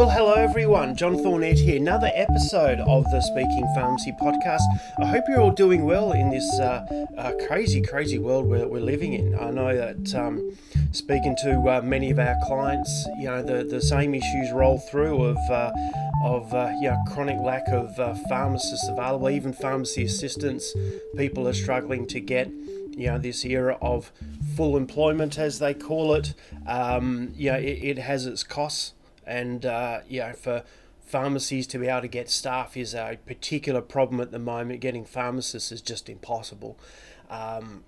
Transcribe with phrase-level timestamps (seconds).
[0.00, 0.96] Well, hello everyone.
[0.96, 1.76] John Thornett here.
[1.76, 4.62] Another episode of the Speaking Pharmacy podcast.
[4.98, 6.86] I hope you're all doing well in this uh,
[7.18, 9.38] uh, crazy, crazy world we're, we're living in.
[9.38, 10.56] I know that um,
[10.92, 15.22] speaking to uh, many of our clients, you know, the, the same issues roll through
[15.22, 15.70] of uh,
[16.24, 20.74] of uh, know, chronic lack of uh, pharmacists available, even pharmacy assistants.
[21.14, 22.48] People are struggling to get
[22.96, 24.12] you know this era of
[24.56, 26.32] full employment as they call it.
[26.66, 28.94] Um, you know, it, it has its costs
[29.30, 30.64] and uh, you know for
[31.00, 34.80] pharmacies to be able to get staff is a particular problem at the moment.
[34.80, 36.78] Getting pharmacists is just impossible.
[37.28, 37.84] Um,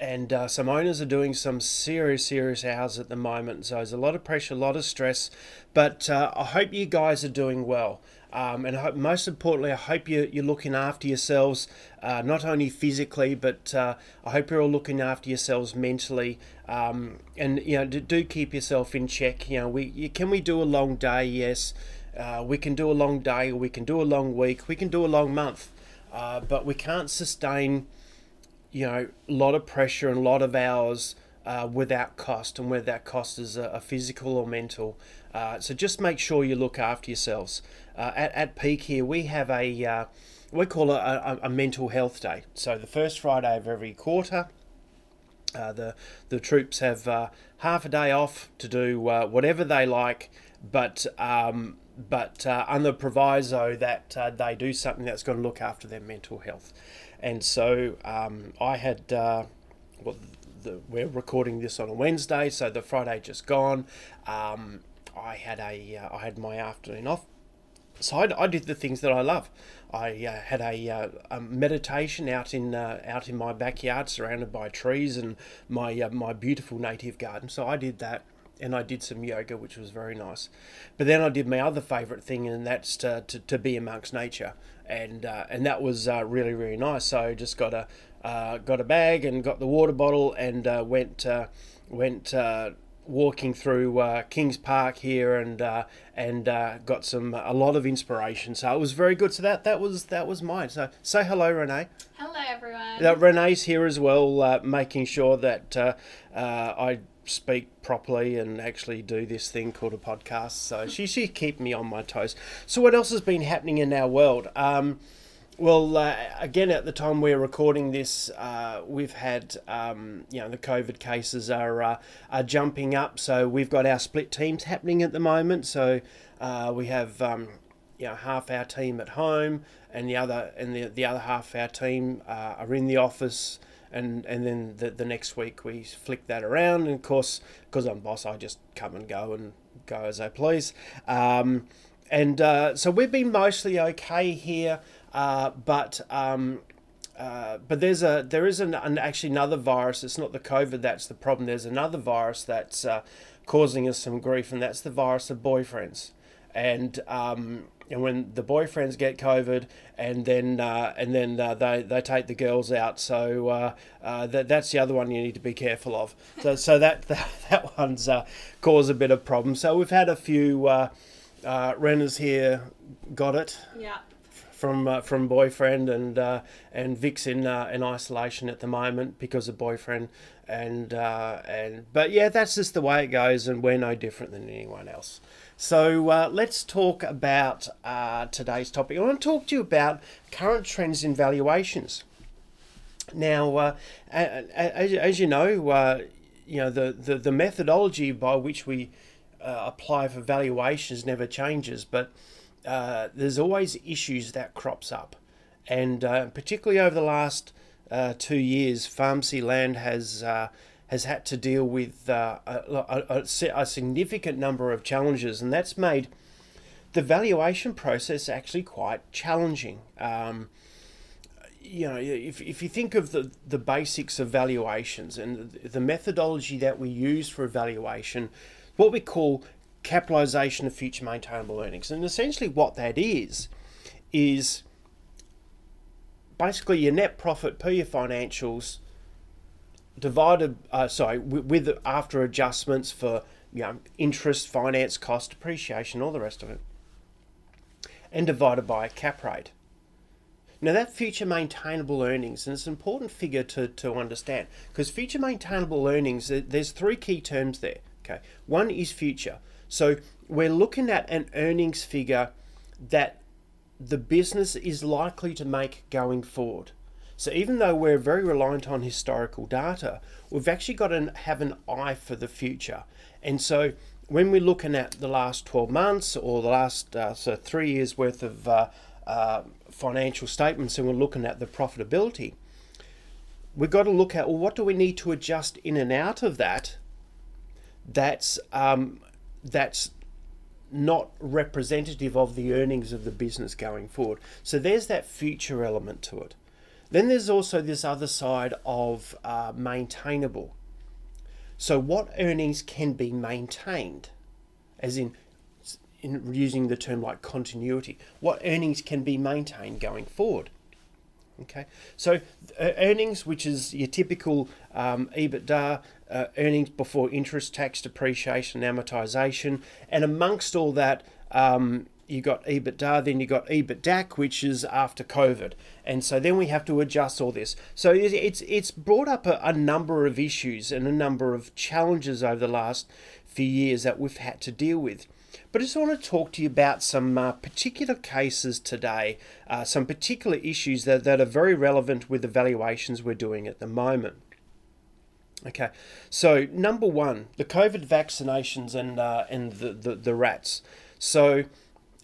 [0.00, 3.66] and uh, some owners are doing some serious, serious hours at the moment.
[3.66, 5.30] So there's a lot of pressure, a lot of stress.
[5.74, 8.00] But uh, I hope you guys are doing well.
[8.32, 11.66] Um, and hope, most importantly, I hope you, you're looking after yourselves,
[12.02, 16.38] uh, not only physically, but uh, I hope you're all looking after yourselves mentally.
[16.68, 19.50] Um, and you know, do, do, keep yourself in check.
[19.50, 21.24] You know, we you, can we do a long day?
[21.24, 21.74] Yes,
[22.16, 24.76] uh, we can do a long day, or we can do a long week, we
[24.76, 25.70] can do a long month,
[26.12, 27.86] uh, but we can't sustain,
[28.70, 32.70] you know, a lot of pressure and a lot of hours uh, without cost, and
[32.70, 34.96] whether that cost is a, a physical or mental.
[35.32, 37.62] Uh, so just make sure you look after yourselves.
[37.96, 40.04] Uh, at, at Peak here, we have a uh,
[40.52, 42.42] we call it a, a, mental health day.
[42.54, 44.48] So the first Friday of every quarter,
[45.54, 45.94] uh, the
[46.28, 50.30] the troops have uh, half a day off to do uh, whatever they like,
[50.70, 51.76] but um,
[52.08, 56.72] but under proviso that they do something that's going to look after their mental health.
[57.22, 60.16] And so um, I had well,
[60.62, 63.86] the, we're recording this on a Wednesday, so the Friday just gone.
[64.26, 64.80] Um,
[65.16, 67.24] I had a uh, I had my afternoon off,
[68.00, 69.50] so I, I did the things that I love.
[69.92, 74.52] I uh, had a, uh, a, meditation out in uh, out in my backyard, surrounded
[74.52, 75.36] by trees and
[75.68, 77.48] my uh, my beautiful native garden.
[77.48, 78.24] So I did that,
[78.60, 80.48] and I did some yoga, which was very nice.
[80.96, 84.12] But then I did my other favourite thing, and that's to, to, to be amongst
[84.12, 84.54] nature,
[84.86, 87.06] and uh, and that was uh, really really nice.
[87.06, 87.86] So I just got a
[88.64, 91.26] got a bag and got the water bottle and went
[91.88, 92.32] went
[93.10, 95.84] walking through uh, Kings Park here and uh,
[96.16, 98.54] and uh, got some a lot of inspiration.
[98.54, 99.34] So it was very good.
[99.34, 100.68] So that that was that was mine.
[100.68, 101.88] So say hello, Renee.
[102.16, 103.04] Hello, everyone.
[103.04, 105.94] Uh, Renee's here as well, uh, making sure that uh,
[106.34, 110.52] I speak properly and actually do this thing called a podcast.
[110.52, 112.36] So she she keep me on my toes.
[112.66, 114.48] So what else has been happening in our world?
[114.56, 115.00] Um,
[115.60, 120.48] well, uh, again, at the time we're recording this, uh, we've had, um, you know,
[120.48, 121.98] the COVID cases are, uh,
[122.30, 123.18] are jumping up.
[123.18, 125.66] So we've got our split teams happening at the moment.
[125.66, 126.00] So
[126.40, 127.48] uh, we have, um,
[127.98, 131.54] you know, half our team at home and the other and the, the other half
[131.54, 133.60] our team uh, are in the office.
[133.92, 136.86] And, and then the, the next week we flick that around.
[136.86, 139.52] And of course, because I'm boss, I just come and go and
[139.84, 140.72] go as I please.
[141.06, 141.66] Um,
[142.10, 144.80] and uh, so we've been mostly okay here.
[145.12, 146.60] Uh, but um,
[147.18, 150.02] uh, but there's a there is an, an, actually another virus.
[150.04, 151.46] It's not the COVID that's the problem.
[151.46, 153.02] There's another virus that's uh,
[153.46, 156.12] causing us some grief, and that's the virus of boyfriends.
[156.54, 159.66] And um, and when the boyfriends get COVID,
[159.98, 163.00] and then uh, and then uh, they they take the girls out.
[163.00, 163.48] So
[164.02, 166.14] uh, that that's the other one you need to be careful of.
[166.40, 168.08] So so that that, that one's
[168.60, 169.56] caused a bit of problem.
[169.56, 170.88] So we've had a few uh,
[171.76, 172.70] renters here
[173.14, 173.58] got it.
[173.76, 173.98] Yeah
[174.60, 179.18] from uh, from boyfriend and uh, and Vic's in uh, in isolation at the moment
[179.18, 180.10] because of boyfriend
[180.46, 184.32] and uh, and but yeah that's just the way it goes and we're no different
[184.32, 185.20] than anyone else.
[185.56, 188.98] So uh, let's talk about uh, today's topic.
[188.98, 190.00] I want to talk to you about
[190.30, 192.04] current trends in valuations.
[193.12, 193.76] Now,
[194.10, 195.48] as, as you know,
[196.46, 198.90] you know the, the, the methodology by which we
[199.40, 202.10] apply for valuations never changes, but
[202.66, 205.16] uh, there's always issues that crops up,
[205.66, 207.52] and uh, particularly over the last
[207.90, 210.48] uh, two years, pharmacy land has uh,
[210.88, 212.40] has had to deal with a,
[213.08, 213.22] a,
[213.54, 216.08] a, significant number of challenges, and that's made
[216.92, 219.80] the valuation process actually quite challenging.
[219.98, 220.48] Um,
[221.60, 226.58] you know, if, if you think of the, the basics of valuations and the methodology
[226.58, 228.28] that we use for evaluation,
[228.76, 229.44] what we call
[229.82, 231.90] capitalization of future maintainable earnings.
[231.90, 233.48] And essentially, what that is,
[234.12, 234.62] is
[236.38, 238.78] basically your net profit per your financials
[239.98, 243.22] divided, uh, sorry, with, with after adjustments for
[243.52, 246.60] you know, interest, finance cost, depreciation, all the rest of it,
[248.12, 249.50] and divided by a cap rate.
[250.62, 255.18] Now, that future maintainable earnings, and it's an important figure to, to understand because future
[255.18, 257.78] maintainable earnings, there's three key terms there.
[258.04, 259.38] Okay, one is future.
[259.70, 259.96] So
[260.28, 262.30] we're looking at an earnings figure
[262.90, 263.20] that
[263.78, 266.72] the business is likely to make going forward.
[267.16, 271.54] So even though we're very reliant on historical data, we've actually got to have an
[271.68, 272.82] eye for the future.
[273.22, 273.72] And so
[274.08, 277.96] when we're looking at the last 12 months or the last uh, so three years
[277.96, 278.68] worth of uh,
[279.06, 282.34] uh, financial statements and we're looking at the profitability,
[283.54, 286.24] we've got to look at well, what do we need to adjust in and out
[286.24, 286.76] of that
[287.86, 289.00] that's um,
[289.42, 289.90] that's
[290.72, 294.18] not representative of the earnings of the business going forward.
[294.42, 296.34] So there's that future element to it.
[296.90, 300.54] Then there's also this other side of uh, maintainable.
[301.56, 304.10] So what earnings can be maintained,
[304.78, 305.14] as in,
[306.00, 310.50] in using the term like continuity, what earnings can be maintained going forward?
[311.42, 311.64] Okay,
[311.96, 312.20] so
[312.58, 319.62] earnings, which is your typical um, EBITDA, uh, earnings before interest, tax, depreciation, and amortization,
[319.88, 325.04] and amongst all that, um, you got EBITDA, then you got EBITDAC, which is after
[325.04, 325.52] COVID,
[325.84, 327.54] and so then we have to adjust all this.
[327.74, 332.24] So it's it's brought up a, a number of issues and a number of challenges
[332.24, 332.90] over the last
[333.26, 335.06] few years that we've had to deal with.
[335.52, 339.18] But I just want to talk to you about some uh, particular cases today,
[339.48, 343.58] uh, some particular issues that, that are very relevant with the valuations we're doing at
[343.58, 344.16] the moment.
[345.46, 345.70] Okay,
[346.10, 350.60] so number one, the COVID vaccinations and uh, and the, the, the RATs.
[350.98, 351.44] So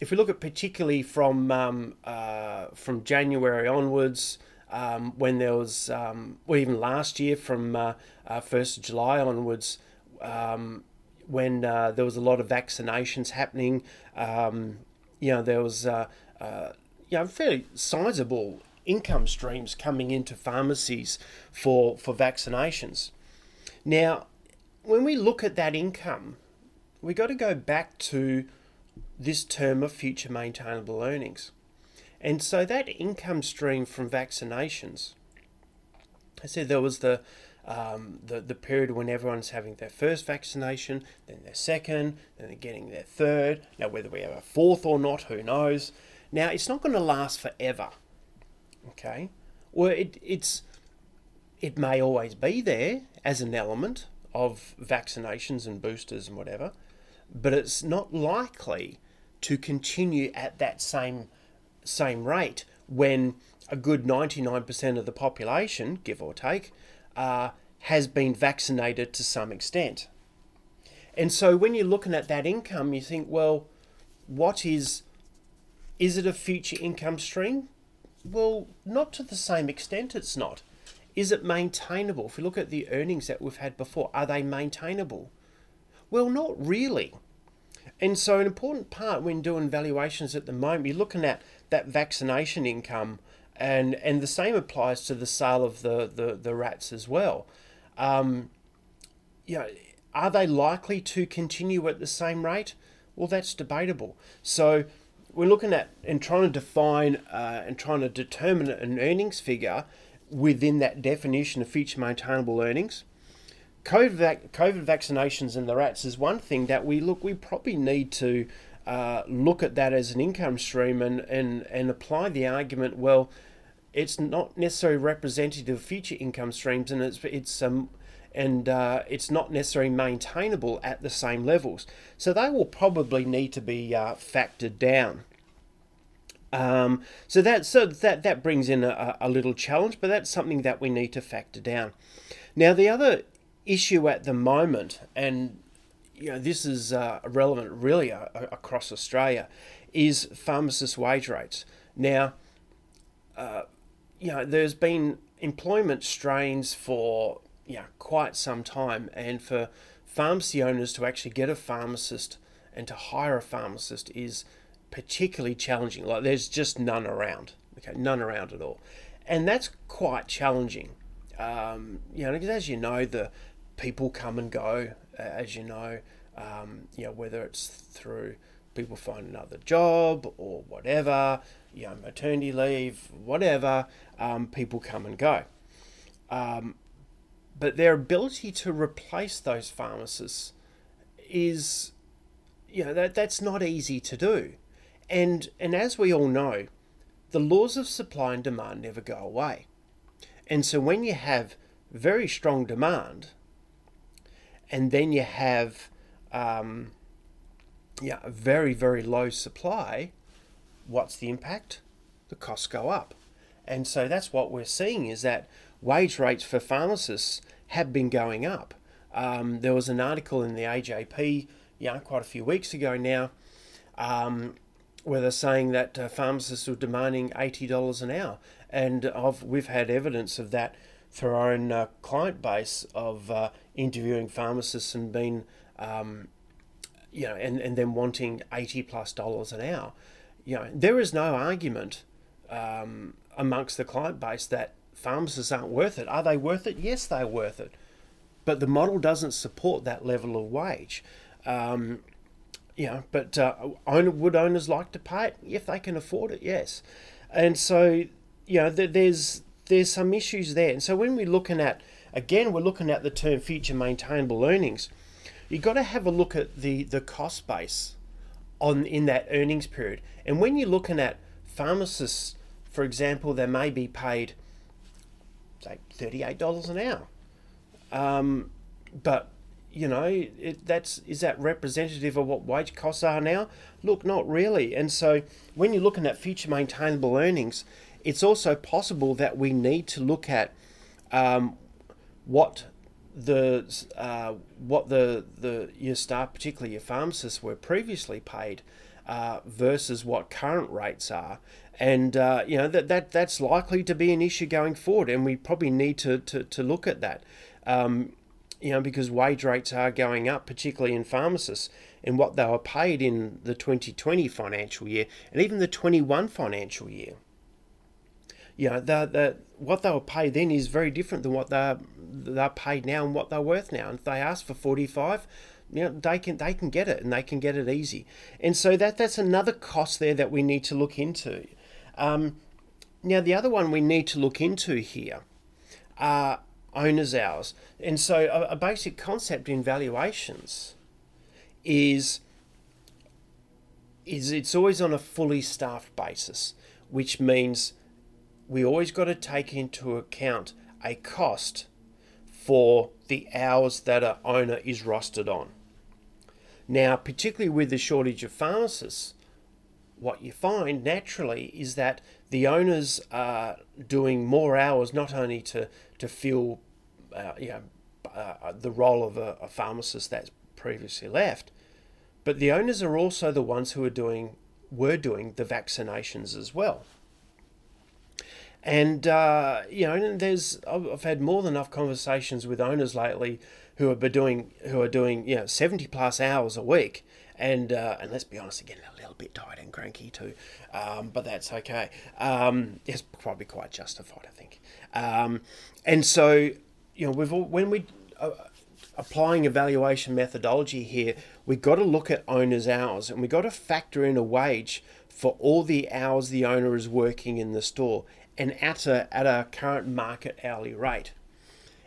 [0.00, 4.38] if we look at particularly from um, uh, from January onwards,
[4.70, 7.92] um, when there was, um, even last year from uh,
[8.26, 9.78] uh, first July onwards,
[10.22, 10.84] um,
[11.26, 13.82] when uh, there was a lot of vaccinations happening,
[14.16, 14.78] um,
[15.20, 16.06] you know there was uh,
[16.40, 21.18] you know fairly sizable income streams coming into pharmacies
[21.52, 23.10] for for vaccinations.
[23.86, 24.26] Now,
[24.82, 26.38] when we look at that income,
[27.00, 28.44] we got to go back to
[29.16, 31.52] this term of future maintainable earnings.
[32.20, 35.14] And so that income stream from vaccinations,
[36.42, 37.20] I said there was the,
[37.64, 42.56] um, the, the period when everyone's having their first vaccination, then their second, then they're
[42.56, 43.68] getting their third.
[43.78, 45.92] Now, whether we have a fourth or not, who knows?
[46.32, 47.90] Now, it's not going to last forever.
[48.88, 49.30] Okay?
[49.70, 50.62] Well, it, it's
[51.60, 56.70] it may always be there as an element of vaccinations and boosters and whatever,
[57.34, 58.98] but it's not likely
[59.40, 61.28] to continue at that same
[61.82, 63.34] same rate when
[63.68, 66.72] a good 99% of the population, give or take,
[67.16, 67.50] uh,
[67.80, 70.08] has been vaccinated to some extent.
[71.14, 73.66] And so when you're looking at that income, you think, well,
[74.28, 75.02] what is
[75.98, 77.68] is it a future income stream?
[78.24, 80.62] Well, not to the same extent, it's not.
[81.16, 82.26] Is it maintainable?
[82.26, 85.30] If we look at the earnings that we've had before, are they maintainable?
[86.10, 87.14] Well, not really.
[88.00, 91.40] And so, an important part when doing valuations at the moment, you're looking at
[91.70, 93.18] that vaccination income,
[93.56, 97.46] and, and the same applies to the sale of the, the, the RATs as well.
[97.96, 98.50] Um,
[99.46, 99.68] you know,
[100.14, 102.74] are they likely to continue at the same rate?
[103.14, 104.16] Well, that's debatable.
[104.42, 104.84] So,
[105.32, 109.86] we're looking at and trying to define uh, and trying to determine an earnings figure
[110.30, 113.04] within that definition of future maintainable earnings.
[113.84, 117.22] COVID, COVID vaccinations in the RATs is one thing that we look.
[117.22, 118.46] We probably need to
[118.86, 122.96] uh, look at that as an income stream and, and, and apply the argument.
[122.96, 123.30] Well,
[123.96, 127.88] it's not necessarily representative of future income streams, and it's it's um
[128.34, 131.86] and uh, it's not necessarily maintainable at the same levels.
[132.18, 135.24] So they will probably need to be uh, factored down.
[136.52, 140.62] Um, so that so that that brings in a, a little challenge, but that's something
[140.62, 141.92] that we need to factor down.
[142.54, 143.22] Now, the other
[143.66, 145.58] issue at the moment, and
[146.14, 149.48] you know this is uh, relevant really uh, across Australia,
[149.92, 151.64] is pharmacist wage rates.
[151.96, 152.34] Now,
[153.36, 153.62] uh,
[154.20, 159.68] you know, there's been employment strains for yeah quite some time, and for
[160.04, 162.38] pharmacy owners to actually get a pharmacist
[162.72, 164.44] and to hire a pharmacist is
[164.96, 166.06] particularly challenging.
[166.06, 167.52] Like there's just none around.
[167.76, 168.80] Okay, none around at all,
[169.26, 170.96] and that's quite challenging.
[171.38, 173.30] Um, you know, because as you know, the
[173.76, 174.94] people come and go.
[175.18, 175.98] As you know,
[176.38, 178.36] um, you know whether it's through
[178.74, 181.40] people find another job or whatever,
[181.74, 183.86] you know, maternity leave, whatever.
[184.18, 185.44] Um, people come and go.
[186.30, 186.74] Um,
[187.58, 190.54] but their ability to replace those pharmacists
[191.28, 191.92] is,
[192.70, 194.54] you know, that that's not easy to do.
[195.08, 196.66] And, and as we all know,
[197.30, 199.66] the laws of supply and demand never go away.
[200.46, 201.56] And so when you have
[201.90, 203.28] very strong demand,
[204.70, 205.88] and then you have
[206.32, 206.92] um,
[208.00, 210.12] yeah, very, very low supply,
[210.86, 211.80] what's the impact?
[212.28, 213.14] The costs go up.
[213.66, 215.48] And so that's what we're seeing is that
[215.80, 218.74] wage rates for pharmacists have been going up.
[219.14, 221.48] Um, there was an article in the AJP,
[221.78, 223.30] yeah, quite a few weeks ago now,
[223.96, 224.54] um,
[225.06, 229.68] where they're saying that uh, pharmacists are demanding eighty dollars an hour, and I've, we've
[229.68, 230.74] had evidence of that
[231.12, 235.44] through our own uh, client base of uh, interviewing pharmacists and being,
[235.78, 236.26] um,
[237.12, 239.92] you know, and, and then wanting eighty plus dollars an hour.
[240.44, 242.02] You know, there is no argument
[242.50, 246.08] um, amongst the client base that pharmacists aren't worth it.
[246.08, 246.78] Are they worth it?
[246.78, 247.74] Yes, they're worth it.
[248.44, 251.04] But the model doesn't support that level of wage.
[251.44, 252.00] Um,
[252.76, 253.54] you know, but uh,
[253.86, 256.42] would owners like to pay it if they can afford it?
[256.42, 256.82] Yes.
[257.30, 258.04] And so,
[258.46, 260.70] you know, there's there's some issues there.
[260.70, 261.80] And so when we're looking at,
[262.12, 264.88] again, we're looking at the term future maintainable earnings,
[265.48, 267.94] you've got to have a look at the, the cost base
[268.60, 270.00] on in that earnings period.
[270.24, 272.36] And when you're looking at pharmacists,
[272.70, 274.34] for example, they may be paid,
[275.60, 277.06] say, $38 an hour.
[277.92, 278.50] Um,
[279.02, 279.30] but
[279.76, 283.48] you know, it, that's is that representative of what wage costs are now?
[283.82, 284.74] Look, not really.
[284.74, 285.22] And so
[285.54, 287.64] when you're looking at future maintainable earnings,
[288.02, 290.54] it's also possible that we need to look at
[291.12, 291.58] um,
[292.24, 292.64] what
[293.14, 293.66] the
[293.96, 294.34] uh,
[294.66, 298.62] what the the your staff, particularly your pharmacists, were previously paid
[299.06, 301.38] uh, versus what current rates are,
[301.78, 305.24] and uh, you know that, that that's likely to be an issue going forward, and
[305.24, 307.22] we probably need to to, to look at that.
[307.66, 308.12] Um,
[308.60, 311.68] you know, because wage rates are going up, particularly in pharmacists,
[312.02, 316.88] and what they were paid in the 2020 financial year and even the 21 financial
[316.88, 317.14] year.
[318.56, 321.78] You know, the, the, what they were paid then is very different than what they're,
[321.98, 323.90] they're paid now and what they're worth now.
[323.90, 325.26] And if they ask for 45,
[325.72, 328.06] you know, they can they can get it and they can get it easy.
[328.40, 331.46] And so that that's another cost there that we need to look into.
[331.98, 332.36] Um,
[333.02, 335.20] now the other one we need to look into here
[335.98, 336.40] are
[336.76, 337.54] owner's hours.
[337.80, 340.74] And so a, a basic concept in valuations
[341.64, 342.20] is
[344.04, 346.54] is it's always on a fully staffed basis,
[346.90, 347.72] which means
[348.46, 350.52] we always got to take into account
[350.84, 351.66] a cost
[352.30, 355.48] for the hours that an owner is rostered on.
[356.68, 359.14] Now, particularly with the shortage of pharmacists,
[359.98, 363.56] what you find naturally is that the owners are
[363.88, 365.68] doing more hours not only to,
[365.98, 366.60] to fill
[367.16, 367.62] uh, you know,
[368.14, 371.50] uh, the role of a, a pharmacist that's previously left,
[372.24, 374.36] but the owners are also the ones who are doing
[374.70, 376.84] were doing the vaccinations as well.
[378.62, 383.38] And uh, you know, there's I've had more than enough conversations with owners lately
[383.76, 387.06] who are doing who are doing you know seventy plus hours a week,
[387.38, 390.34] and uh, and let's be honest, again a little bit tired and cranky too,
[390.74, 391.90] um, but that's okay.
[392.18, 394.60] Um, it's probably quite justified, I think.
[394.94, 395.42] Um,
[395.84, 396.50] and so
[396.96, 397.86] you know, we've all, when we
[398.18, 398.30] uh,
[398.96, 403.50] applying evaluation methodology here, we've got to look at owner's hours and we've got to
[403.50, 408.04] factor in a wage for all the hours the owner is working in the store
[408.36, 411.12] and at a, at a current market hourly rate.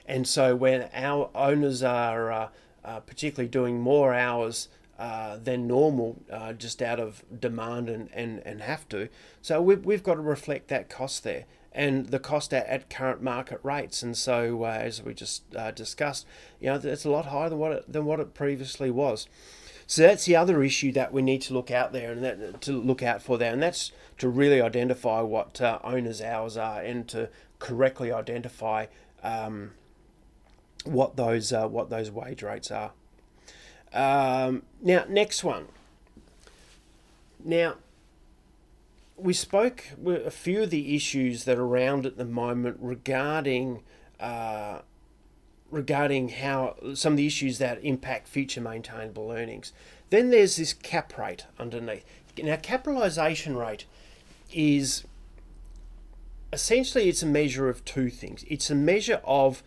[0.05, 2.49] And so when our owners are uh,
[2.83, 8.41] uh, particularly doing more hours uh, than normal, uh, just out of demand and, and,
[8.45, 9.09] and have to,
[9.41, 13.21] so we've, we've got to reflect that cost there and the cost at, at current
[13.21, 14.01] market rates.
[14.01, 16.25] And so, uh, as we just uh, discussed,
[16.59, 19.27] you know, it's a lot higher than what it, than what it previously was.
[19.87, 22.73] So that's the other issue that we need to look out there and that to
[22.73, 27.07] look out for there, and that's to really identify what uh, owners' hours are and
[27.07, 28.85] to correctly identify
[29.23, 29.71] um,
[30.83, 32.91] what those uh, what those wage rates are.
[33.91, 35.69] Um, now, next one.
[37.43, 37.75] Now,
[39.19, 43.83] we spoke a few of the issues that are around at the moment regarding
[44.19, 44.79] uh,
[45.71, 49.71] regarding how some of the issues that impact future maintainable earnings.
[50.09, 52.03] Then there's this cap rate underneath.
[52.41, 53.85] Now, capitalisation rate
[54.51, 55.03] is
[56.51, 58.43] essentially it's a measure of two things.
[58.47, 59.61] It's a measure of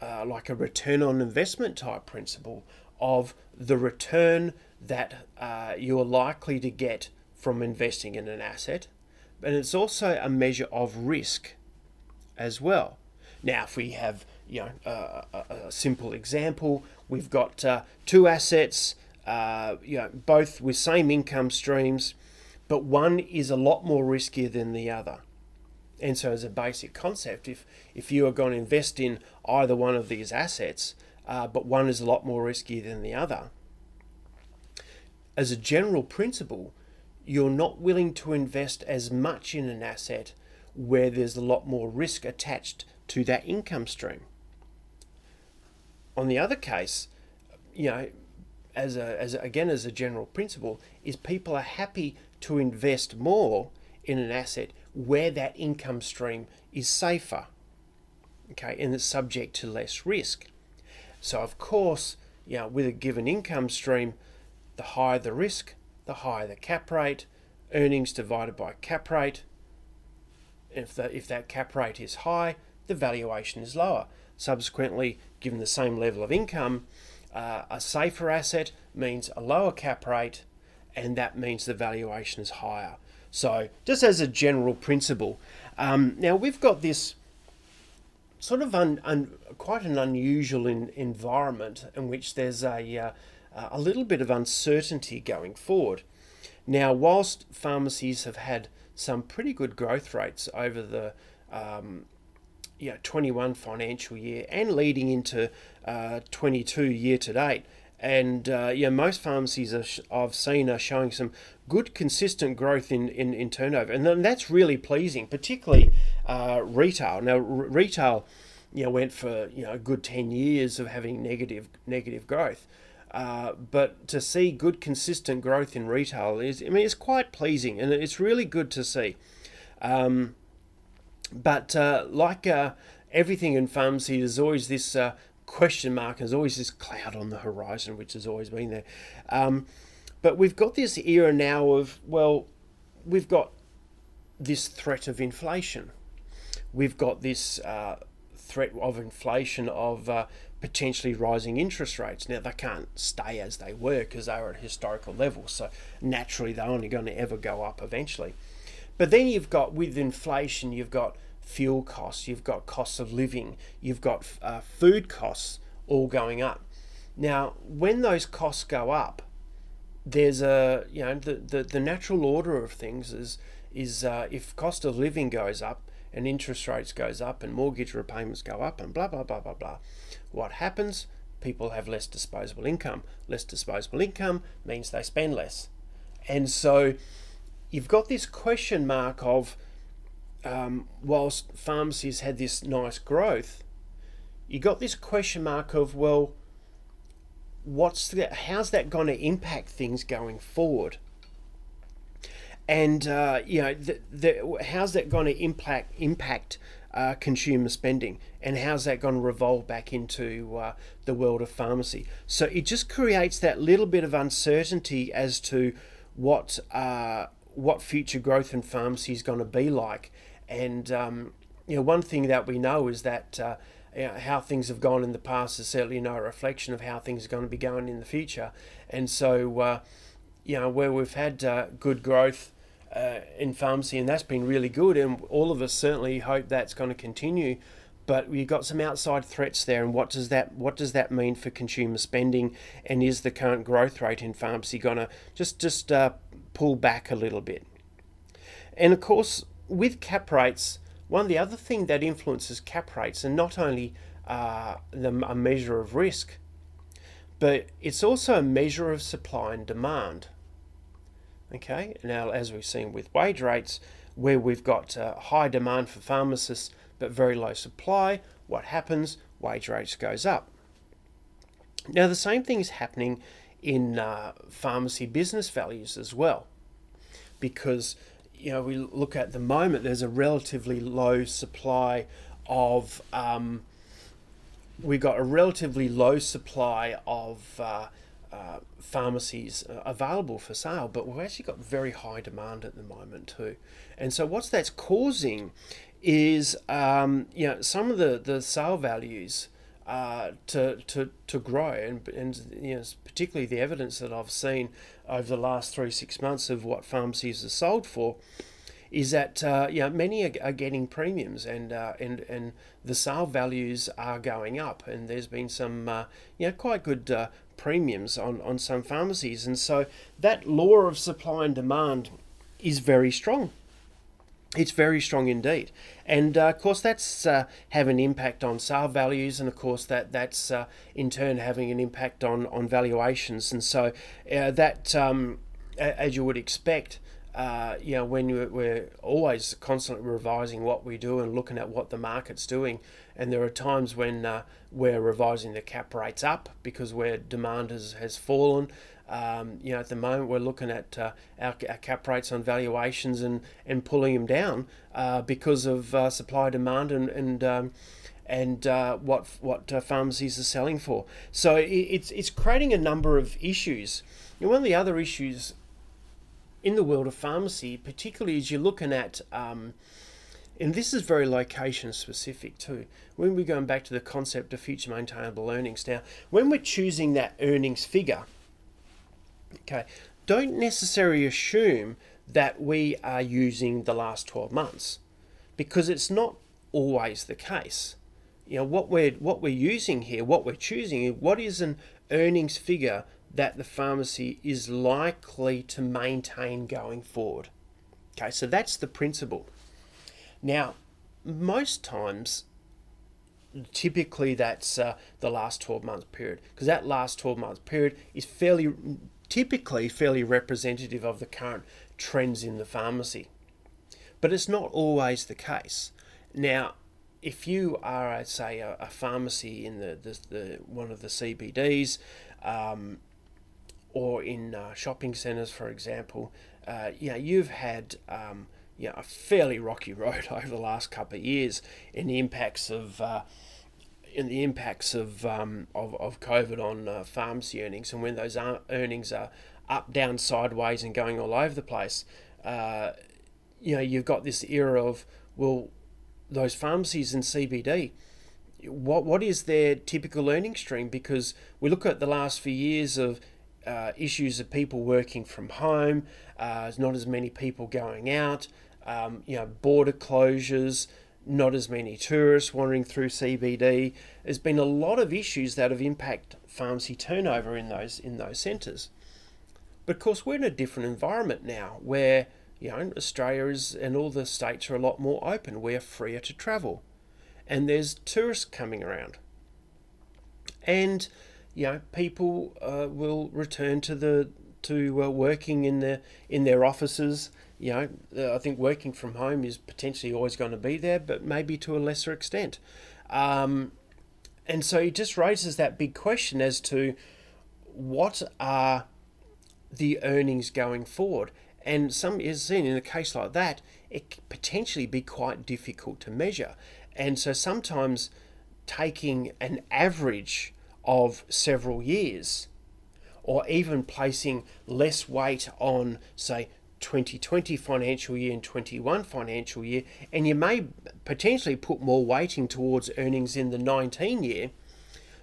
[0.00, 2.64] uh, like a return on investment type principle
[3.00, 7.08] of the return that uh, you're likely to get
[7.42, 8.86] from investing in an asset,
[9.40, 11.54] but it's also a measure of risk
[12.38, 12.98] as well.
[13.42, 18.94] Now, if we have you know a, a simple example, we've got uh, two assets,
[19.26, 22.14] uh, you know, both with same income streams,
[22.68, 25.18] but one is a lot more riskier than the other.
[26.00, 29.74] And so, as a basic concept, if if you are going to invest in either
[29.74, 30.94] one of these assets,
[31.26, 33.50] uh, but one is a lot more risky than the other,
[35.36, 36.72] as a general principle,
[37.24, 40.32] you're not willing to invest as much in an asset
[40.74, 44.20] where there's a lot more risk attached to that income stream.
[46.16, 47.08] On the other case,
[47.74, 48.08] you know,
[48.74, 53.16] as a, as a, again as a general principle, is people are happy to invest
[53.16, 53.70] more
[54.04, 57.46] in an asset where that income stream is safer,
[58.50, 60.46] okay, and it's subject to less risk.
[61.20, 64.14] So of course, you know, with a given income stream,
[64.76, 67.26] the higher the risk, the higher the cap rate,
[67.74, 69.42] earnings divided by cap rate.
[70.74, 72.56] If, the, if that cap rate is high,
[72.86, 74.06] the valuation is lower.
[74.36, 76.86] Subsequently, given the same level of income,
[77.34, 80.44] uh, a safer asset means a lower cap rate,
[80.96, 82.96] and that means the valuation is higher.
[83.30, 85.40] So, just as a general principle,
[85.78, 87.14] um, now we've got this
[88.38, 93.10] sort of un, un, quite an unusual in, environment in which there's a, uh,
[93.54, 96.02] a little bit of uncertainty going forward.
[96.66, 101.12] Now, whilst pharmacies have had some pretty good growth rates over the
[101.50, 102.06] um,
[102.78, 105.50] yeah, 21 financial year and leading into
[105.84, 107.64] uh, 22 year to date.
[108.00, 111.30] And uh, yeah, most pharmacies are, I've seen are showing some
[111.68, 115.92] good, consistent growth in, in, in turnover, and that's really pleasing, particularly
[116.26, 117.20] uh, retail.
[117.20, 118.26] Now, r- retail,
[118.74, 122.66] you know, went for you know a good 10 years of having negative negative growth.
[123.12, 127.78] Uh, but to see good consistent growth in retail is, I mean, it's quite pleasing
[127.78, 129.16] and it's really good to see.
[129.82, 130.34] Um,
[131.30, 132.72] but uh, like uh,
[133.12, 135.12] everything in pharmacy, there's always this uh,
[135.44, 138.84] question mark, there's always this cloud on the horizon, which has always been there.
[139.28, 139.66] Um,
[140.22, 142.46] but we've got this era now of, well,
[143.04, 143.52] we've got
[144.40, 145.90] this threat of inflation.
[146.72, 147.96] We've got this uh,
[148.36, 150.26] threat of inflation of uh,
[150.62, 152.28] potentially rising interest rates.
[152.28, 155.68] Now, they can't stay as they were because they are at historical levels, so
[156.00, 158.32] naturally they're only going to ever go up eventually.
[158.96, 163.56] But then you've got, with inflation, you've got fuel costs, you've got costs of living,
[163.80, 165.58] you've got uh, food costs
[165.88, 166.62] all going up.
[167.16, 169.20] Now, when those costs go up,
[170.04, 173.38] there's a you know the, the, the natural order of things is
[173.72, 175.80] is uh, if cost of living goes up
[176.12, 179.54] and interest rates goes up and mortgage repayments go up and blah blah blah blah
[179.54, 179.78] blah,
[180.30, 181.06] what happens?
[181.40, 183.02] People have less disposable income.
[183.26, 185.68] Less disposable income means they spend less,
[186.28, 186.94] and so
[187.70, 189.56] you've got this question mark of
[190.44, 193.62] um, whilst pharmacies had this nice growth,
[194.48, 196.32] you got this question mark of well,
[197.64, 200.98] what's the, how's that going to impact things going forward?
[202.68, 206.58] And uh, you know, the, the, how's that going to impact impact
[206.94, 210.72] uh, consumer spending, and how's that going to revolve back into uh,
[211.04, 212.06] the world of pharmacy?
[212.26, 215.74] So it just creates that little bit of uncertainty as to
[216.14, 220.12] what uh, what future growth in pharmacy is going to be like.
[220.48, 221.32] And um,
[221.66, 223.56] you know, one thing that we know is that uh,
[223.96, 226.98] you know, how things have gone in the past is certainly no reflection of how
[226.98, 228.52] things are going to be going in the future.
[228.88, 229.80] And so, uh,
[230.44, 232.52] you know, where we've had uh, good growth
[232.94, 236.74] uh, in pharmacy, and that's been really good, and all of us certainly hope that's
[236.74, 237.56] going to continue.
[238.04, 241.34] But we've got some outside threats there, and what does that what does that mean
[241.34, 242.56] for consumer spending?
[242.84, 246.10] And is the current growth rate in pharmacy going to just just uh,
[246.52, 247.64] pull back a little bit.
[248.76, 250.78] And of course, with cap rates,
[251.08, 253.94] one of the other thing that influences cap rates, and not only
[254.26, 256.38] uh, the, a measure of risk,
[257.42, 260.28] but it's also a measure of supply and demand.
[261.52, 263.80] Okay, now as we've seen with wage rates,
[264.14, 269.16] where we've got uh, high demand for pharmacists but very low supply, what happens?
[269.40, 270.50] Wage rates goes up.
[271.88, 273.20] Now the same thing is happening
[273.60, 276.46] in uh, pharmacy business values as well.
[277.40, 277.96] Because,
[278.38, 282.06] you know, we look at the moment, there's a relatively low supply
[282.46, 283.62] of, um,
[284.82, 287.88] we got a relatively low supply of uh,
[288.32, 292.82] uh, pharmacies uh, available for sale, but we've actually got very high demand at the
[292.82, 293.56] moment too.
[293.96, 295.52] And so, what's that's causing
[296.02, 299.48] is, um, you know, some of the, the sale values
[299.86, 301.70] uh, to, to, to grow.
[301.70, 304.70] And, and you know, particularly the evidence that I've seen
[305.08, 308.16] over the last three, six months of what pharmacies are sold for
[308.92, 312.52] is that uh, you know, many are, are getting premiums and, uh, and, and
[312.84, 314.86] the sale values are going up.
[314.86, 316.04] And there's been some uh,
[316.38, 319.46] you know, quite good uh, premiums on, on some pharmacies.
[319.46, 319.86] And so
[320.20, 322.10] that law of supply and demand
[322.60, 323.50] is very strong.
[324.56, 325.70] it's very strong indeed,
[326.04, 329.86] and uh, of course that's uh, having an impact on sale values, and of course
[329.86, 333.92] that that's uh, in turn having an impact on on valuations, and so
[334.30, 335.38] uh, that um,
[335.78, 336.98] as you would expect.
[337.34, 341.88] Uh, you know, when we're always constantly revising what we do and looking at what
[341.88, 342.78] the market's doing,
[343.16, 347.70] and there are times when uh, we're revising the cap rates up because where demand
[347.70, 348.70] has, has fallen,
[349.08, 352.42] um, you know, at the moment we're looking at uh, our, our, cap rates on
[352.42, 357.72] valuations and, and pulling them down uh, because of uh, supply demand and and um,
[358.24, 361.04] and uh, what what uh, pharmacies are selling for.
[361.30, 364.02] So it, it's it's creating a number of issues.
[364.40, 365.54] And one of the other issues
[366.62, 369.74] in the world of pharmacy, particularly as you're looking at um,
[370.60, 372.86] and this is very location specific too.
[373.16, 377.14] When we're going back to the concept of future maintainable earnings, now when we're choosing
[377.14, 378.24] that earnings figure,
[379.60, 379.84] Okay,
[380.26, 381.96] don't necessarily assume
[382.28, 384.98] that we are using the last 12 months
[385.56, 386.36] because it's not
[386.72, 387.96] always the case.
[388.46, 391.78] You know, what we're what we're using here, what we're choosing, what is an
[392.10, 397.48] earnings figure that the pharmacy is likely to maintain going forward.
[398.18, 399.46] Okay, so that's the principle.
[400.42, 400.74] Now,
[401.24, 402.44] most times
[403.72, 408.24] typically that's uh, the last 12 months period because that last 12 months period is
[408.24, 408.72] fairly
[409.28, 411.64] typically fairly representative of the current
[411.96, 413.28] trends in the pharmacy.
[414.20, 415.92] But it's not always the case.
[416.34, 416.74] Now,
[417.22, 421.98] if you are, say, a, a pharmacy in the, the, the, one of the CBDs,
[422.42, 422.98] um,
[423.92, 426.32] or in uh, shopping centres, for example,
[426.66, 428.46] uh, you know, you've had um,
[428.78, 432.70] you know, a fairly rocky road over the last couple of years in the impacts
[432.70, 433.22] of uh,
[434.14, 438.36] in the impacts of um, of, of COVID on uh, pharmacy earnings, and when those
[438.70, 439.30] earnings are
[439.68, 442.04] up, down, sideways, and going all over the place,
[442.44, 442.92] uh,
[443.60, 445.68] you know you've got this era of well,
[446.30, 447.92] those pharmacies in CBD.
[448.64, 450.88] What what is their typical earning stream?
[450.88, 453.20] Because we look at the last few years of
[453.66, 456.04] uh, issues of people working from home,
[456.38, 458.48] uh, not as many people going out,
[458.86, 460.88] um, you know, border closures,
[461.24, 463.92] not as many tourists wandering through CBD.
[464.24, 468.38] There's been a lot of issues that have impacted pharmacy turnover in those in those
[468.38, 468.90] centres.
[469.86, 472.26] But of course, we're in a different environment now, where
[472.60, 475.60] you know Australia is and all the states are a lot more open.
[475.60, 476.82] We're freer to travel,
[477.46, 479.18] and there's tourists coming around,
[480.64, 481.08] and
[481.54, 484.30] you know people uh, will return to the
[484.62, 487.30] to uh, working in the in their offices
[487.62, 487.88] you know,
[488.18, 491.56] uh, I think working from home is potentially always going to be there, but maybe
[491.58, 492.58] to a lesser extent.
[493.08, 493.70] Um,
[494.48, 496.96] and so it just raises that big question as to
[497.72, 498.86] what are
[499.70, 501.30] the earnings going forward.
[501.64, 506.00] And some is seen in a case like that, it can potentially be quite difficult
[506.00, 506.56] to measure.
[506.96, 508.10] And so sometimes
[508.66, 510.52] taking an average
[510.84, 512.48] of several years
[513.22, 516.48] or even placing less weight on, say,
[516.80, 520.66] 2020 financial year and 21 financial year, and you may
[521.04, 524.50] potentially put more weighting towards earnings in the 19 year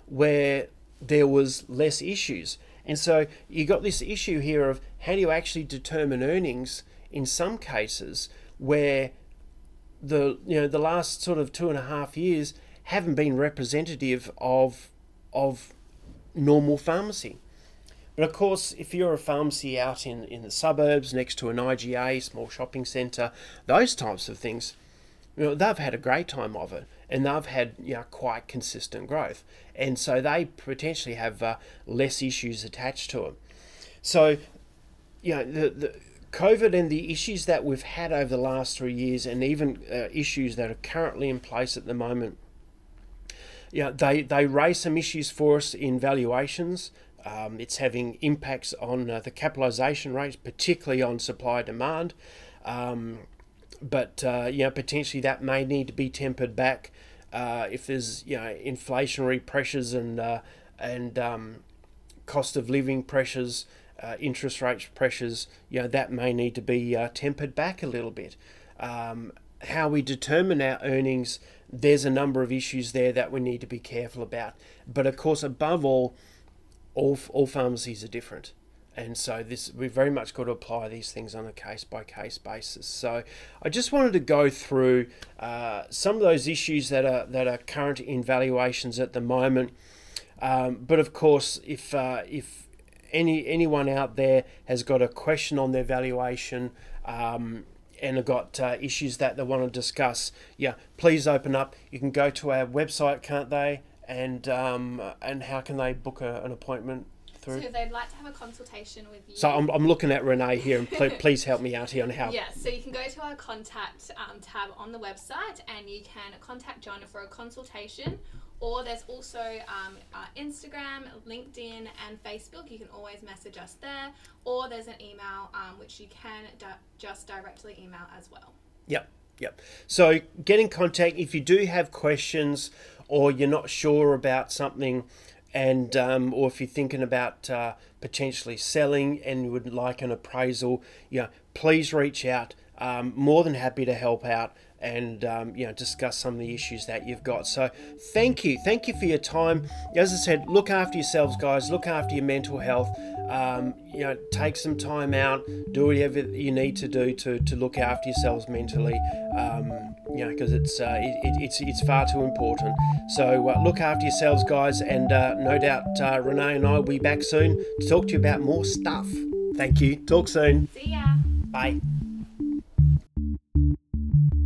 [0.05, 0.67] where
[1.01, 2.57] there was less issues.
[2.85, 7.25] And so you got this issue here of how do you actually determine earnings in
[7.25, 9.11] some cases where
[10.01, 14.31] the you know the last sort of two and a half years haven't been representative
[14.37, 14.89] of
[15.33, 15.73] of
[16.35, 17.37] normal pharmacy.
[18.15, 21.57] But of course, if you're a pharmacy out in, in the suburbs next to an
[21.57, 23.31] IGA, small shopping centre,
[23.65, 24.75] those types of things,
[25.37, 28.47] you know, they've had a great time of it and they've had you know, quite
[28.47, 29.43] consistent growth.
[29.73, 31.55] And so they potentially have uh,
[31.87, 33.37] less issues attached to them.
[34.01, 34.37] So,
[35.21, 35.95] you know, the, the
[36.31, 40.09] COVID and the issues that we've had over the last three years, and even uh,
[40.11, 42.37] issues that are currently in place at the moment,
[43.71, 46.91] yeah, they, they raise some issues for us in valuations.
[47.25, 52.13] Um, it's having impacts on uh, the capitalisation rates, particularly on supply demand.
[52.65, 53.19] Um,
[53.81, 56.91] but uh, you know, potentially that may need to be tempered back
[57.31, 60.41] uh, if there's you know inflationary pressures and uh,
[60.77, 61.57] and um,
[62.25, 63.65] cost of living pressures,
[64.01, 65.47] uh, interest rates pressures.
[65.69, 68.35] You know that may need to be uh, tempered back a little bit.
[68.79, 71.39] Um, how we determine our earnings,
[71.71, 74.55] there's a number of issues there that we need to be careful about.
[74.87, 76.15] But of course, above all
[76.95, 78.53] all all pharmacies are different
[78.99, 82.03] and so this we've very much got to apply these things on a case by
[82.03, 82.85] case basis.
[82.85, 83.23] So
[83.61, 85.07] I just wanted to go through
[85.39, 89.71] uh, some of those issues that are that are current in valuations at the moment.
[90.41, 92.67] Um, but of course, if uh, if
[93.11, 96.71] any anyone out there has got a question on their valuation,
[97.05, 97.65] um,
[98.01, 101.75] and have got uh, issues that they want to discuss, yeah, please open up.
[101.91, 103.81] You can go to our website, can't they?
[104.07, 107.05] And um, and how can they book a, an appointment
[107.37, 107.61] through?
[107.61, 109.35] So they'd like to have a consultation with you.
[109.35, 112.09] So I'm, I'm looking at Renee here, and pl- please help me out here on
[112.09, 112.31] how.
[112.31, 116.01] Yeah, so you can go to our contact um, tab on the website and you
[116.01, 118.19] can contact John for a consultation.
[118.61, 122.69] Or there's also um, uh, Instagram, LinkedIn, and Facebook.
[122.69, 124.09] You can always message us there.
[124.43, 126.67] Or there's an email um, which you can di-
[126.97, 128.53] just directly email as well.
[128.87, 129.07] Yep,
[129.39, 129.61] yep.
[129.87, 132.71] So get in contact if you do have questions
[133.07, 135.03] or you're not sure about something,
[135.53, 140.11] and um, or if you're thinking about uh, potentially selling and you would like an
[140.11, 142.55] appraisal, yeah, please reach out.
[142.77, 146.53] Um, more than happy to help out and um, you know discuss some of the
[146.53, 147.47] issues that you've got.
[147.47, 147.69] So
[148.13, 149.67] thank you, thank you for your time.
[149.95, 151.69] As I said, look after yourselves, guys.
[151.69, 152.89] Look after your mental health.
[153.29, 155.45] Um, you know, take some time out.
[155.71, 158.99] Do whatever you need to do to, to look after yourselves mentally.
[159.37, 159.71] Um,
[160.15, 162.75] you know, because it's uh, it, it, it's it's far too important.
[163.15, 166.83] So uh, look after yourselves, guys, and uh, no doubt uh, Renee and I will
[166.83, 169.07] be back soon to talk to you about more stuff.
[169.55, 169.97] Thank you.
[169.97, 170.67] Talk soon.
[170.73, 171.03] See ya.
[171.51, 171.81] Bye.